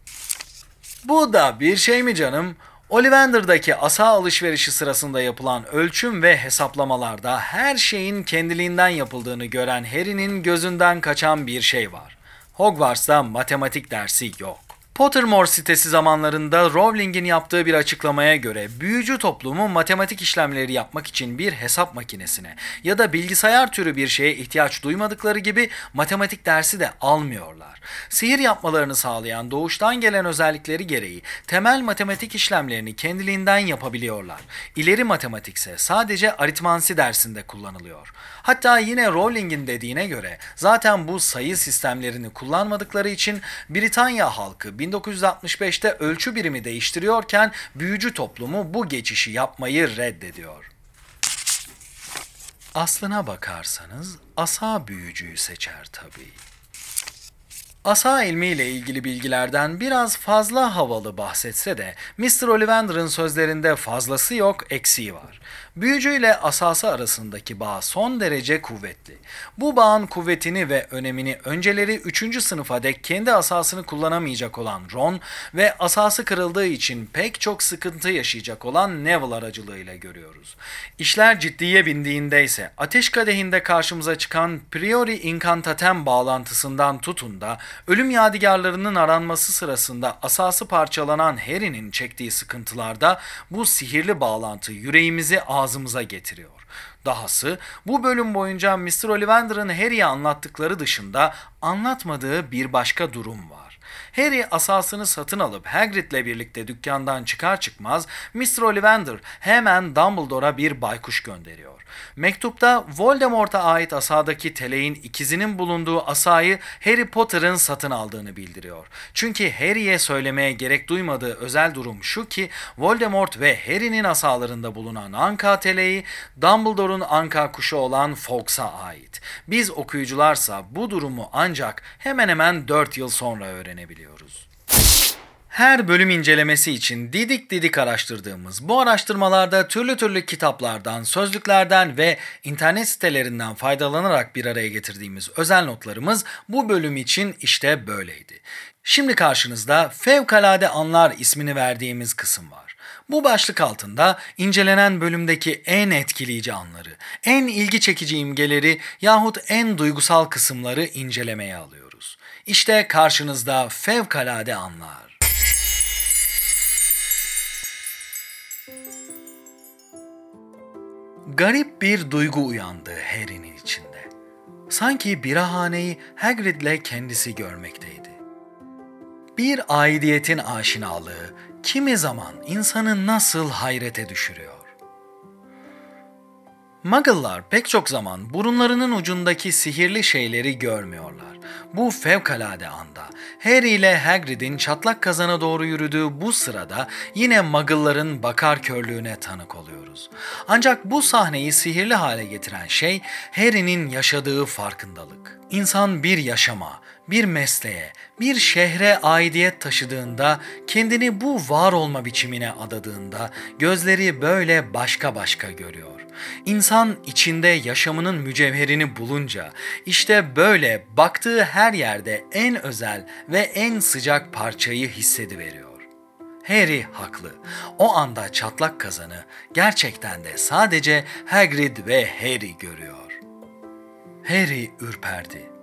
Bu 1.05 1.33
da 1.33 1.61
bir 1.61 1.77
şey 1.77 2.03
mi 2.03 2.15
canım? 2.15 2.57
Ollivander'daki 2.91 3.77
asa 3.77 4.07
alışverişi 4.07 4.73
sırasında 4.73 5.23
yapılan 5.23 5.67
ölçüm 5.67 6.23
ve 6.23 6.37
hesaplamalarda 6.37 7.39
her 7.39 7.77
şeyin 7.77 8.23
kendiliğinden 8.23 8.89
yapıldığını 8.89 9.45
gören 9.45 9.85
Harry'nin 9.85 10.43
gözünden 10.43 11.01
kaçan 11.01 11.47
bir 11.47 11.61
şey 11.61 11.93
var. 11.93 12.17
Hogwarts'ta 12.53 13.23
matematik 13.23 13.91
dersi 13.91 14.31
yok. 14.39 14.70
Pottermore 15.01 15.47
sitesi 15.47 15.89
zamanlarında 15.89 16.71
Rowling'in 16.71 17.25
yaptığı 17.25 17.67
bir 17.67 17.75
açıklamaya 17.75 18.37
göre 18.37 18.69
büyücü 18.81 19.19
toplumu 19.19 19.69
matematik 19.69 20.23
işlemleri 20.23 20.73
yapmak 20.73 21.07
için 21.07 21.39
bir 21.39 21.53
hesap 21.53 21.95
makinesine 21.95 22.57
ya 22.85 22.99
da 22.99 23.13
bilgisayar 23.13 23.73
türü 23.73 23.97
bir 23.97 24.09
şeye 24.09 24.35
ihtiyaç 24.35 24.83
duymadıkları 24.83 25.39
gibi 25.39 25.71
matematik 25.95 26.47
dersi 26.47 26.81
de 26.81 26.91
almıyorlar. 27.01 27.81
Sihir 28.09 28.39
yapmalarını 28.39 28.95
sağlayan 28.95 29.51
doğuştan 29.51 30.01
gelen 30.01 30.25
özellikleri 30.25 30.87
gereği 30.87 31.23
temel 31.47 31.81
matematik 31.81 32.35
işlemlerini 32.35 32.97
kendiliğinden 32.97 33.59
yapabiliyorlar. 33.59 34.41
İleri 34.77 35.05
matematikse 35.05 35.75
sadece 35.77 36.37
aritmansi 36.37 36.97
dersinde 36.97 37.43
kullanılıyor. 37.43 38.13
Hatta 38.43 38.79
yine 38.79 39.07
Rowling'in 39.07 39.67
dediğine 39.67 40.07
göre 40.07 40.39
zaten 40.57 41.09
bu 41.09 41.21
sayı 41.21 41.57
sistemlerini 41.57 42.31
kullanmadıkları 42.31 43.09
için 43.09 43.41
Britanya 43.71 44.31
halkı 44.39 44.79
1965'te 44.91 45.93
ölçü 45.93 46.35
birimi 46.35 46.65
değiştiriyorken 46.65 47.53
büyücü 47.75 48.15
toplumu 48.15 48.75
bu 48.75 48.89
geçişi 48.89 49.31
yapmayı 49.31 49.97
reddediyor. 49.97 50.71
Aslına 52.75 53.27
bakarsanız 53.27 54.17
asa 54.37 54.87
büyücüyü 54.89 55.37
seçer 55.37 55.89
tabii. 55.93 56.33
Asa 57.85 58.25
ilmiyle 58.25 58.71
ilgili 58.71 59.05
bilgilerden 59.05 59.81
biraz 59.81 60.17
fazla 60.17 60.77
havalı 60.77 61.17
bahsetse 61.17 61.79
de 61.79 61.95
Mr. 62.19 62.49
Ollivander'ın 62.49 63.07
sözlerinde 63.07 63.77
fazlası 63.77 64.35
yok, 64.35 64.73
eksiği 64.73 65.15
var. 65.15 65.41
Büyücü 65.77 66.17
ile 66.17 66.37
asası 66.37 66.89
arasındaki 66.89 67.61
bağ 67.61 67.83
son 67.83 68.21
derece 68.21 68.63
kuvvetli. 68.63 69.19
Bu 69.59 69.77
bağın 69.77 70.07
kuvvetini 70.07 70.69
ve 70.69 70.87
önemini 70.91 71.39
önceleri 71.45 71.97
3. 71.97 72.43
sınıfa 72.43 72.83
dek 72.83 73.05
kendi 73.05 73.33
asasını 73.33 73.83
kullanamayacak 73.83 74.59
olan 74.59 74.83
Ron 74.93 75.21
ve 75.55 75.75
asası 75.79 76.25
kırıldığı 76.25 76.67
için 76.67 77.11
pek 77.13 77.41
çok 77.41 77.63
sıkıntı 77.63 78.11
yaşayacak 78.11 78.65
olan 78.65 79.05
Neville 79.05 79.35
aracılığıyla 79.35 79.97
görüyoruz. 79.97 80.57
İşler 80.99 81.41
ciddiye 81.41 81.87
bindiğinde 81.87 82.45
ise 82.45 82.71
ateş 82.77 83.09
kadehinde 83.09 83.63
karşımıza 83.63 84.19
çıkan 84.19 84.61
Priori 84.71 85.19
Incantatem 85.19 86.07
bağlantısından 86.07 86.99
tutun 86.99 87.41
da 87.41 87.59
ölüm 87.87 88.11
yadigarlarının 88.11 88.95
aranması 88.95 89.53
sırasında 89.53 90.19
asası 90.23 90.67
parçalanan 90.69 91.37
Harry'nin 91.37 91.91
çektiği 91.91 92.31
sıkıntılarda 92.31 93.21
bu 93.51 93.67
sihirli 93.67 94.21
bağlantı 94.21 94.73
yüreğimizi 94.73 95.41
ağzımıza 95.61 96.03
getiriyor. 96.03 96.67
Dahası 97.05 97.59
bu 97.87 98.05
bölüm 98.05 98.35
boyunca 98.35 98.77
Mr. 98.77 99.09
Ollivander'ın 99.09 99.69
Harry'e 99.69 100.05
anlattıkları 100.05 100.79
dışında 100.79 101.35
anlatmadığı 101.63 102.51
bir 102.51 102.73
başka 102.73 103.13
durum 103.13 103.51
var. 103.51 103.70
Harry 104.17 104.47
asasını 104.51 105.07
satın 105.07 105.39
alıp 105.39 105.67
Hagrid'le 105.67 106.27
birlikte 106.27 106.69
dükkandan 106.69 107.25
çıkar 107.25 107.61
çıkmaz 107.61 108.07
Mr. 108.35 108.63
Ollivander 108.63 109.17
hemen 109.41 109.97
Dumbledore'a 109.97 110.57
bir 110.57 110.83
baykuş 110.83 111.23
gönderiyor. 111.23 111.81
Mektupta 112.17 112.85
Voldemort'a 112.99 113.63
ait 113.63 113.93
asadaki 113.93 114.55
teleğin 114.55 114.95
ikizinin 114.95 115.59
bulunduğu 115.59 116.07
asayı 116.07 116.59
Harry 116.85 117.07
Potter'ın 117.07 117.55
satın 117.55 117.91
aldığını 117.91 118.37
bildiriyor. 118.37 118.87
Çünkü 119.15 119.51
Harry'e 119.51 119.99
söylemeye 119.99 120.53
gerek 120.53 120.89
duymadığı 120.89 121.35
özel 121.35 121.75
durum 121.75 122.05
şu 122.05 122.29
ki 122.29 122.49
Voldemort 122.79 123.41
ve 123.41 123.59
Harry'nin 123.67 124.05
asalarında 124.05 124.75
bulunan 124.75 125.13
Anka 125.13 125.61
teleği 125.61 126.05
Dumbledore'un 126.41 127.01
Anka 127.01 127.53
kuşu 127.53 127.77
olan 127.77 128.15
Fawkes'a 128.15 128.73
ait. 128.73 129.21
Biz 129.49 129.71
okuyucularsa 129.71 130.65
bu 130.71 130.91
durumu 130.91 131.31
ancak 131.33 131.83
hemen 131.99 132.29
hemen 132.29 132.69
4 132.69 132.99
yıl 132.99 133.09
sonra 133.09 133.47
öğrenebiliyoruz. 134.01 134.51
Her 135.49 135.89
bölüm 135.89 136.11
incelemesi 136.11 136.73
için 136.73 137.13
didik 137.13 137.51
didik 137.51 137.79
araştırdığımız 137.79 138.69
bu 138.69 138.81
araştırmalarda 138.81 139.69
türlü 139.69 139.97
türlü 139.97 140.27
kitaplardan, 140.27 141.03
sözlüklerden 141.03 141.97
ve 141.97 142.19
internet 142.45 142.89
sitelerinden 142.89 143.55
faydalanarak 143.55 144.37
bir 144.37 144.47
araya 144.47 144.69
getirdiğimiz 144.69 145.29
özel 145.37 145.65
notlarımız 145.65 146.25
bu 146.49 146.69
bölüm 146.69 146.97
için 146.97 147.37
işte 147.41 147.87
böyleydi. 147.87 148.41
Şimdi 148.85 149.15
karşınızda 149.15 149.89
Fevkalade 149.89 150.69
Anlar 150.69 151.15
ismini 151.19 151.55
verdiğimiz 151.55 152.15
kısım 152.15 152.51
var. 152.51 152.77
Bu 153.11 153.25
başlık 153.25 153.61
altında 153.61 154.19
incelenen 154.37 155.01
bölümdeki 155.01 155.63
en 155.67 155.91
etkileyici 155.91 156.53
anları, 156.53 156.97
en 157.25 157.47
ilgi 157.47 157.81
çekici 157.81 158.19
imgeleri 158.19 158.81
yahut 159.01 159.39
en 159.49 159.79
duygusal 159.79 160.25
kısımları 160.25 160.85
incelemeye 160.85 161.57
alıyoruz. 161.57 161.90
İşte 162.47 162.89
karşınızda 162.89 163.69
Fevkalade 163.69 164.55
Anlar. 164.55 165.19
Garip 171.35 171.83
bir 171.83 172.11
duygu 172.11 172.47
uyandı 172.47 172.91
Harry'nin 173.13 173.57
içinde. 173.57 174.11
Sanki 174.69 175.25
birahaneyi 175.25 175.99
Hagrid'le 176.17 176.83
kendisi 176.83 177.35
görmekteydi. 177.35 178.11
Bir 179.39 179.61
aidiyetin 179.69 180.39
aşinalığı 180.39 181.35
kimi 181.63 181.97
zaman 181.97 182.35
insanı 182.47 183.07
nasıl 183.07 183.51
hayrete 183.51 184.09
düşürüyor. 184.09 184.60
Muggle'lar 186.85 187.49
pek 187.49 187.69
çok 187.69 187.89
zaman 187.89 188.35
burunlarının 188.35 188.93
ucundaki 188.93 189.53
sihirli 189.53 190.05
şeyleri 190.05 190.59
görmüyorlar. 190.59 191.39
Bu 191.75 191.91
fevkalade 191.91 192.69
anda 192.69 193.03
Harry 193.43 193.71
ile 193.71 193.99
Hagrid'in 193.99 194.57
çatlak 194.57 195.03
kazana 195.03 195.41
doğru 195.41 195.65
yürüdüğü 195.65 196.21
bu 196.21 196.33
sırada 196.33 196.89
yine 197.15 197.41
Muggle'ların 197.41 198.23
bakar 198.23 198.63
körlüğüne 198.63 199.17
tanık 199.17 199.55
oluyoruz. 199.55 200.11
Ancak 200.49 200.85
bu 200.85 201.03
sahneyi 201.03 201.53
sihirli 201.53 201.95
hale 201.95 202.25
getiren 202.25 202.67
şey 202.67 203.01
Harry'nin 203.33 203.89
yaşadığı 203.89 204.45
farkındalık. 204.45 205.41
İnsan 205.51 206.03
bir 206.03 206.19
yaşama, 206.19 206.81
bir 207.09 207.25
mesleğe, 207.25 207.93
bir 208.21 208.35
şehre 208.35 208.99
aidiyet 208.99 209.61
taşıdığında, 209.61 210.41
kendini 210.67 211.21
bu 211.21 211.41
var 211.49 211.73
olma 211.73 212.05
biçimine 212.05 212.51
adadığında 212.51 213.31
gözleri 213.59 214.23
böyle 214.23 214.75
başka 214.75 215.15
başka 215.15 215.51
görüyor. 215.51 216.01
İnsan 216.47 216.97
içinde 217.07 217.49
yaşamının 217.49 218.15
mücevherini 218.15 218.97
bulunca 218.97 219.53
işte 219.87 220.37
böyle 220.37 220.87
baktığı 220.97 221.45
her 221.45 221.73
yerde 221.73 222.25
en 222.33 222.63
özel 222.63 223.07
ve 223.29 223.39
en 223.39 223.81
sıcak 223.81 224.33
parçayı 224.33 224.89
hissediveriyor. 224.89 225.71
Harry 226.49 226.87
haklı. 226.93 227.35
O 227.79 227.97
anda 227.97 228.33
çatlak 228.33 228.81
kazanı 228.81 229.25
gerçekten 229.55 230.25
de 230.25 230.37
sadece 230.37 231.05
Hagrid 231.27 231.87
ve 231.87 232.09
Harry 232.21 232.59
görüyor. 232.59 233.21
Harry 234.29 234.71
ürperdi. 234.81 235.60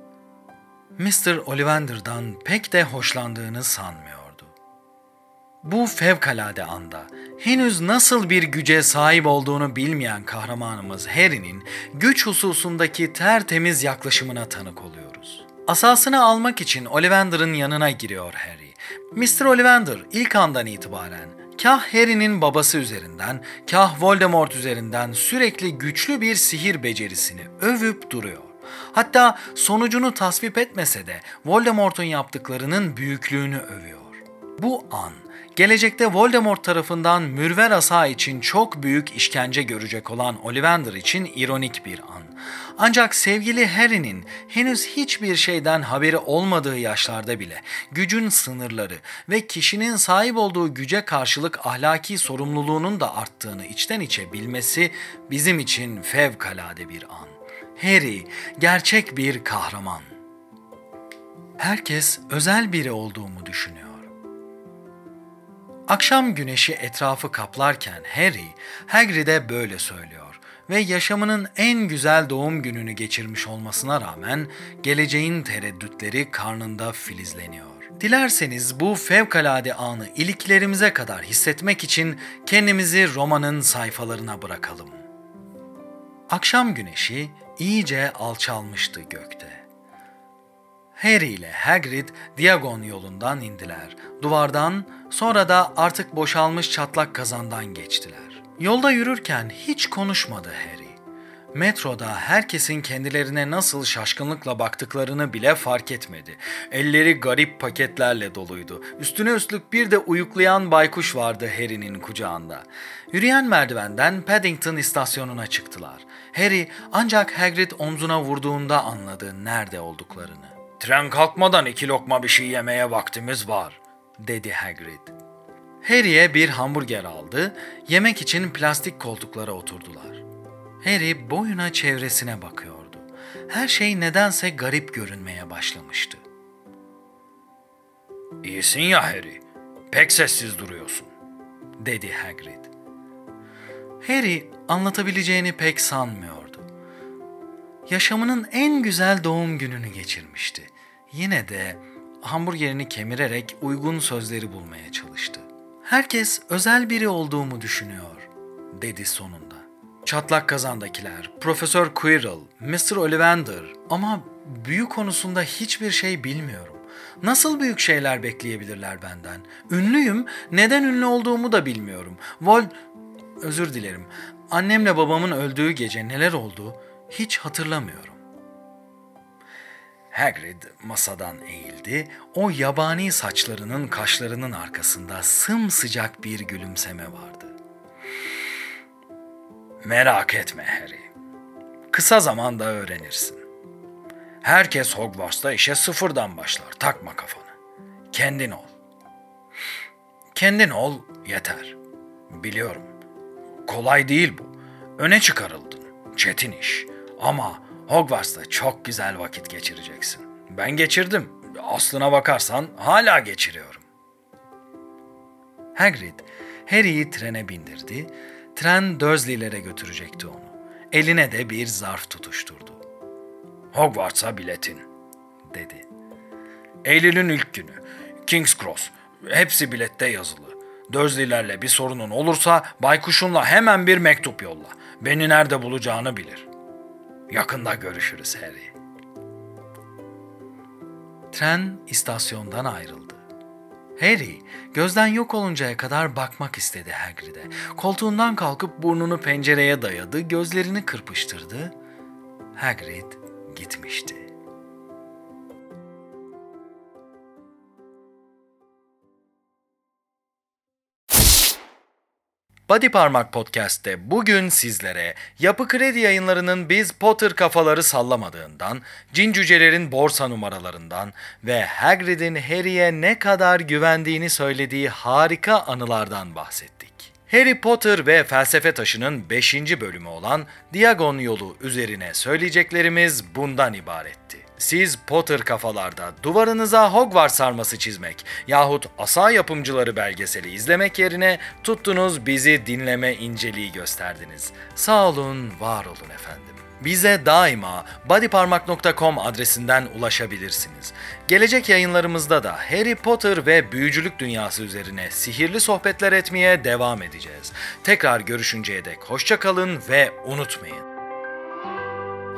Mr. 1.00 1.38
Ollivander'dan 1.46 2.40
pek 2.46 2.74
de 2.74 2.84
hoşlandığını 2.84 3.64
sanmıyordu. 3.64 4.46
Bu 5.64 5.86
fevkalade 5.86 6.64
anda 6.64 7.08
henüz 7.40 7.82
nasıl 7.82 8.30
bir 8.30 8.44
güce 8.44 8.84
sahip 8.84 9.28
olduğunu 9.28 9.76
bilmeyen 9.76 10.24
kahramanımız 10.24 11.08
Harry'nin 11.08 11.64
güç 11.94 12.26
hususundaki 12.26 13.14
tertemiz 13.14 13.84
yaklaşımına 13.84 14.46
tanık 14.46 14.82
oluyoruz. 14.82 15.46
Asasını 15.68 16.24
almak 16.24 16.62
için 16.62 16.86
Ollivander'ın 16.86 17.54
yanına 17.54 17.92
giriyor 17.92 18.34
Harry. 18.34 18.74
Mr. 19.12 19.46
Ollivander 19.46 19.98
ilk 20.12 20.36
andan 20.36 20.66
itibaren 20.66 21.30
kah 21.64 21.94
Harry'nin 21.94 22.42
babası 22.42 22.78
üzerinden, 22.78 23.44
kah 23.72 24.02
Voldemort 24.02 24.56
üzerinden 24.56 25.12
sürekli 25.12 25.78
güçlü 25.78 26.22
bir 26.22 26.36
sihir 26.36 26.84
becerisini 26.84 27.42
övüp 27.62 28.12
duruyor. 28.12 28.47
Hatta 28.98 29.38
sonucunu 29.56 30.14
tasvip 30.14 30.58
etmese 30.58 31.08
de 31.08 31.22
Voldemort'un 31.46 32.04
yaptıklarının 32.04 32.98
büyüklüğünü 32.98 33.58
övüyor. 33.58 34.16
Bu 34.60 34.86
an 34.92 35.14
gelecekte 35.56 36.14
Voldemort 36.14 36.64
tarafından 36.64 37.24
mürver 37.24 37.72
asa 37.72 38.08
için 38.08 38.40
çok 38.40 38.84
büyük 38.84 39.12
işkence 39.12 39.64
görecek 39.64 40.12
olan 40.12 40.46
Ollivander 40.46 40.94
için 40.94 41.32
ironik 41.36 41.86
bir 41.86 42.00
an. 42.00 42.24
Ancak 42.78 43.16
sevgili 43.16 43.68
Harry'nin 43.68 44.26
henüz 44.48 44.88
hiçbir 44.88 45.36
şeyden 45.36 45.82
haberi 45.82 46.18
olmadığı 46.18 46.78
yaşlarda 46.78 47.40
bile 47.40 47.62
gücün 47.92 48.30
sınırları 48.30 48.98
ve 49.30 49.48
kişinin 49.48 49.96
sahip 49.96 50.38
olduğu 50.38 50.74
güce 50.74 51.06
karşılık 51.06 51.66
ahlaki 51.66 52.18
sorumluluğunun 52.18 53.00
da 53.00 53.16
arttığını 53.16 53.66
içten 53.66 54.00
içe 54.00 54.34
bilmesi 54.34 54.92
bizim 55.32 55.60
için 55.60 56.02
fevkalade 56.02 56.90
bir 56.90 57.04
an. 57.04 57.37
Harry 57.82 58.28
gerçek 58.60 59.18
bir 59.18 59.44
kahraman. 59.44 60.02
Herkes 61.58 62.20
özel 62.30 62.74
biri 62.74 62.92
olduğumu 62.92 63.46
düşünüyor. 63.46 63.88
Akşam 65.88 66.36
güneşi 66.36 66.74
etrafı 66.74 67.32
kaplarken 67.32 68.04
Harry, 68.16 68.48
Hagrid'e 68.88 69.50
böyle 69.50 69.80
söylüyor 69.80 70.40
ve 70.70 70.80
yaşamının 70.80 71.48
en 71.56 71.80
güzel 71.80 72.30
doğum 72.30 72.62
gününü 72.62 72.92
geçirmiş 72.92 73.48
olmasına 73.48 74.02
rağmen 74.02 74.48
geleceğin 74.84 75.44
tereddütleri 75.44 76.32
karnında 76.32 76.92
filizleniyor. 76.92 77.68
Dilerseniz 78.02 78.80
bu 78.80 78.96
fevkalade 78.96 79.74
anı 79.74 80.10
iliklerimize 80.16 80.94
kadar 80.94 81.24
hissetmek 81.24 81.84
için 81.84 82.20
kendimizi 82.46 83.16
romanın 83.16 83.62
sayfalarına 83.62 84.42
bırakalım. 84.42 84.90
Akşam 86.30 86.74
güneşi 86.74 87.30
iyice 87.60 88.13
alçalmıştı 88.13 89.02
gökte. 89.02 89.67
Harry 90.96 91.28
ile 91.28 91.52
Hagrid 91.52 92.10
Diagon 92.38 92.82
yolundan 92.84 93.41
indiler. 93.41 93.96
Duvardan 94.22 94.86
sonra 95.10 95.50
da 95.50 95.74
artık 95.78 96.15
boşalmış 96.15 96.72
çatlak 96.72 97.13
kazandan 97.13 97.65
geçtiler. 97.65 98.43
Yolda 98.60 98.91
yürürken 98.91 99.50
hiç 99.50 99.88
konuşmadı 99.88 100.50
Harry. 100.50 100.87
Metroda 101.58 102.15
herkesin 102.15 102.82
kendilerine 102.82 103.52
nasıl 103.52 103.86
şaşkınlıkla 103.86 104.60
baktıklarını 104.60 105.34
bile 105.34 105.56
fark 105.56 105.91
etmedi. 105.91 106.38
Elleri 106.72 107.13
garip 107.13 107.60
paketlerle 107.60 108.36
doluydu. 108.36 108.84
Üstüne 109.00 109.30
üstlük 109.30 109.74
bir 109.74 109.91
de 109.91 109.98
uyuklayan 109.98 110.72
baykuş 110.72 111.15
vardı 111.15 111.50
Harry'nin 111.58 112.00
kucağında. 112.00 112.63
Yürüyen 113.13 113.46
merdivenden 113.46 114.22
Paddington 114.22 114.76
istasyonuna 114.76 115.48
çıktılar. 115.48 116.02
Harry 116.34 116.67
ancak 116.91 117.39
Hagrid 117.39 117.72
omzuna 117.80 118.22
vurduğunda 118.22 118.84
anladı 118.84 119.46
nerede 119.46 119.80
olduklarını. 119.80 120.48
Tren 120.80 121.10
kalkmadan 121.10 121.65
iki 121.65 121.88
lokma 121.88 122.24
bir 122.24 122.28
şey 122.28 122.48
yemeye 122.48 122.91
vaktimiz 122.91 123.50
var, 123.50 123.80
dedi 124.20 124.52
Hagrid. 124.52 125.08
Harry'e 125.88 126.34
bir 126.34 126.50
hamburger 126.50 127.04
aldı, 127.04 127.56
yemek 127.88 128.22
için 128.22 128.50
plastik 128.50 129.00
koltuklara 129.00 129.52
oturdular. 129.52 130.16
Harry 130.84 131.30
boyuna 131.30 131.74
çevresine 131.74 132.42
bakıyordu. 132.42 132.98
Her 133.48 133.68
şey 133.68 134.00
nedense 134.00 134.50
garip 134.50 134.94
görünmeye 134.94 135.50
başlamıştı. 135.50 136.18
İyisin 138.44 138.82
ya 138.82 139.04
Harry, 139.04 139.42
pek 139.92 140.12
sessiz 140.12 140.60
duruyorsun, 140.60 141.08
dedi 141.86 142.12
Hagrid. 142.12 142.66
Harry 144.08 144.52
anlatabileceğini 144.68 145.52
pek 145.52 145.82
sanmıyordu. 145.82 146.62
Yaşamının 147.90 148.48
en 148.52 148.84
güzel 148.84 149.24
doğum 149.24 149.58
gününü 149.58 149.88
geçirmişti. 149.88 150.68
Yine 151.13 151.48
de 151.48 151.78
hamburgerini 152.22 152.90
kemirerek 152.90 153.56
uygun 153.62 154.00
sözleri 154.00 154.54
bulmaya 154.54 154.92
çalıştı. 154.92 155.40
Herkes 155.84 156.42
özel 156.50 156.90
biri 156.90 157.08
olduğumu 157.08 157.62
düşünüyor, 157.62 158.30
dedi 158.82 159.06
sonunda. 159.06 159.47
Çatlak 160.08 160.50
kazandakiler, 160.50 161.32
Profesör 161.41 161.93
Quirrell, 161.93 162.39
Mr. 162.60 162.96
Ollivander 162.96 163.63
ama 163.89 164.24
büyü 164.65 164.89
konusunda 164.89 165.41
hiçbir 165.41 165.91
şey 165.91 166.24
bilmiyorum. 166.24 166.76
Nasıl 167.24 167.60
büyük 167.60 167.80
şeyler 167.80 168.24
bekleyebilirler 168.24 169.02
benden? 169.02 169.41
Ünlüyüm, 169.72 170.26
neden 170.52 170.84
ünlü 170.84 171.06
olduğumu 171.06 171.52
da 171.52 171.65
bilmiyorum. 171.65 172.17
Vol... 172.41 172.63
Özür 173.41 173.74
dilerim. 173.74 174.06
Annemle 174.52 174.98
babamın 174.98 175.32
öldüğü 175.32 175.72
gece 175.72 176.08
neler 176.08 176.34
oldu 176.34 176.76
hiç 177.10 177.38
hatırlamıyorum. 177.38 178.13
Hagrid 180.12 180.63
masadan 180.84 181.41
eğildi. 181.41 182.12
O 182.36 182.50
yabani 182.50 183.12
saçlarının 183.12 183.88
kaşlarının 183.88 184.52
arkasında 184.52 185.24
sımsıcak 185.24 186.24
bir 186.24 186.39
gülümseme 186.39 187.04
vardı. 187.04 187.47
Merak 189.86 190.36
etme 190.36 190.63
Harry. 190.63 191.00
Kısa 191.92 192.20
zamanda 192.20 192.66
öğrenirsin. 192.66 193.38
Herkes 194.42 194.98
Hogwarts'ta 194.98 195.54
işe 195.54 195.76
sıfırdan 195.76 196.38
başlar. 196.38 196.72
Takma 196.80 197.16
kafanı. 197.16 197.44
Kendin 198.12 198.52
ol. 198.52 198.63
Kendin 200.36 200.70
ol 200.70 200.94
yeter. 201.28 201.76
Biliyorum. 202.30 202.82
Kolay 203.68 204.08
değil 204.08 204.38
bu. 204.38 204.58
Öne 204.98 205.20
çıkarıldın. 205.20 205.82
Çetin 206.16 206.52
iş. 206.52 206.86
Ama 207.22 207.62
Hogwarts'ta 207.88 208.46
çok 208.46 208.86
güzel 208.86 209.20
vakit 209.20 209.50
geçireceksin. 209.50 210.22
Ben 210.50 210.72
geçirdim. 210.72 211.30
Aslına 211.63 212.12
bakarsan 212.12 212.68
hala 212.78 213.20
geçiriyorum. 213.20 213.82
Hagrid 215.76 216.20
Harry'i 216.70 217.10
trene 217.10 217.50
bindirdi. 217.50 218.08
Tren 218.58 219.00
Dursley'lere 219.00 219.60
götürecekti 219.60 220.28
onu. 220.28 220.43
Eline 220.91 221.32
de 221.32 221.50
bir 221.50 221.65
zarf 221.67 222.10
tutuşturdu. 222.10 222.72
Hogwarts'a 223.74 224.38
biletin, 224.38 224.80
dedi. 225.54 225.88
Eylül'ün 226.86 227.30
ilk 227.30 227.54
günü. 227.54 227.72
King's 228.28 228.58
Cross. 228.58 228.89
Hepsi 229.28 229.72
bilette 229.72 230.06
yazılı. 230.06 230.48
Dursley'lerle 230.91 231.62
bir 231.62 231.67
sorunun 231.67 232.10
olursa 232.10 232.63
baykuşunla 232.80 233.46
hemen 233.46 233.88
bir 233.88 233.98
mektup 233.98 234.41
yolla. 234.41 234.67
Beni 235.02 235.30
nerede 235.30 235.62
bulacağını 235.62 236.17
bilir. 236.17 236.48
Yakında 237.32 237.76
görüşürüz 237.76 238.36
Harry. 238.36 238.74
Tren 241.32 241.80
istasyondan 241.88 242.65
ayrıldı. 242.65 243.07
Harry 244.00 244.42
gözden 244.74 245.08
yok 245.08 245.34
oluncaya 245.34 245.78
kadar 245.78 246.16
bakmak 246.16 246.58
istedi 246.58 246.92
Hagrid'e. 246.92 247.44
Koltuğundan 247.78 248.36
kalkıp 248.36 248.84
burnunu 248.84 249.18
pencereye 249.18 249.82
dayadı, 249.82 250.20
gözlerini 250.20 250.86
kırpıştırdı. 250.86 251.74
Hagrid 252.56 253.14
gitmişti. 253.56 254.27
Body 262.69 262.89
Parmak 262.89 263.34
Podcast'te 263.34 264.12
bugün 264.12 264.49
sizlere 264.49 265.13
Yapı 265.39 265.67
Kredi 265.67 265.99
yayınlarının 265.99 266.69
biz 266.69 266.91
Potter 266.91 267.34
kafaları 267.34 267.84
sallamadığından, 267.84 268.82
cin 269.13 269.34
cücelerin 269.34 269.91
borsa 269.91 270.27
numaralarından 270.27 271.13
ve 271.43 271.65
Hagrid'in 271.65 272.36
Harry'e 272.36 272.91
ne 272.91 273.19
kadar 273.19 273.60
güvendiğini 273.60 274.30
söylediği 274.30 274.89
harika 274.89 275.60
anılardan 275.60 276.36
bahsettik. 276.36 276.93
Harry 277.32 277.62
Potter 277.62 278.08
ve 278.08 278.23
Felsefe 278.23 278.71
Taşı'nın 278.71 279.30
5. 279.30 279.56
bölümü 279.82 280.08
olan 280.08 280.45
Diagon 280.73 281.17
yolu 281.17 281.58
üzerine 281.62 282.13
söyleyeceklerimiz 282.13 283.36
bundan 283.36 283.73
ibaretti. 283.73 284.47
Siz 284.58 284.96
Potter 285.08 285.41
kafalarda 285.41 286.12
duvarınıza 286.24 286.93
Hogwarts 286.93 287.36
sarması 287.36 287.78
çizmek 287.78 288.26
yahut 288.48 288.86
asa 288.98 289.32
yapımcıları 289.32 289.96
belgeseli 289.96 290.50
izlemek 290.50 291.00
yerine 291.00 291.39
tuttunuz 291.63 292.26
bizi 292.26 292.65
dinleme 292.65 293.13
inceliği 293.13 293.72
gösterdiniz. 293.72 294.52
Sağ 294.76 295.08
olun, 295.08 295.52
var 295.60 295.86
olun 295.86 296.10
efendim. 296.15 296.58
Bize 296.82 297.26
daima 297.26 297.86
bodyparmak.com 298.10 299.20
adresinden 299.20 299.88
ulaşabilirsiniz. 300.00 300.93
Gelecek 301.28 301.70
yayınlarımızda 301.70 302.43
da 302.43 302.54
Harry 302.54 302.96
Potter 302.96 303.46
ve 303.46 303.72
büyücülük 303.72 304.20
dünyası 304.20 304.63
üzerine 304.63 305.12
sihirli 305.12 305.60
sohbetler 305.60 306.12
etmeye 306.13 306.63
devam 306.63 307.02
edeceğiz. 307.02 307.52
Tekrar 307.84 308.20
görüşünceye 308.20 308.86
dek 308.86 309.04
hoşça 309.04 309.39
kalın 309.39 309.80
ve 309.89 310.12
unutmayın. 310.26 310.97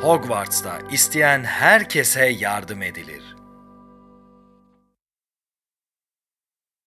Hogwarts'ta 0.01 0.79
isteyen 0.91 1.43
herkese 1.43 2.25
yardım 2.25 2.81
edilir. 2.81 3.28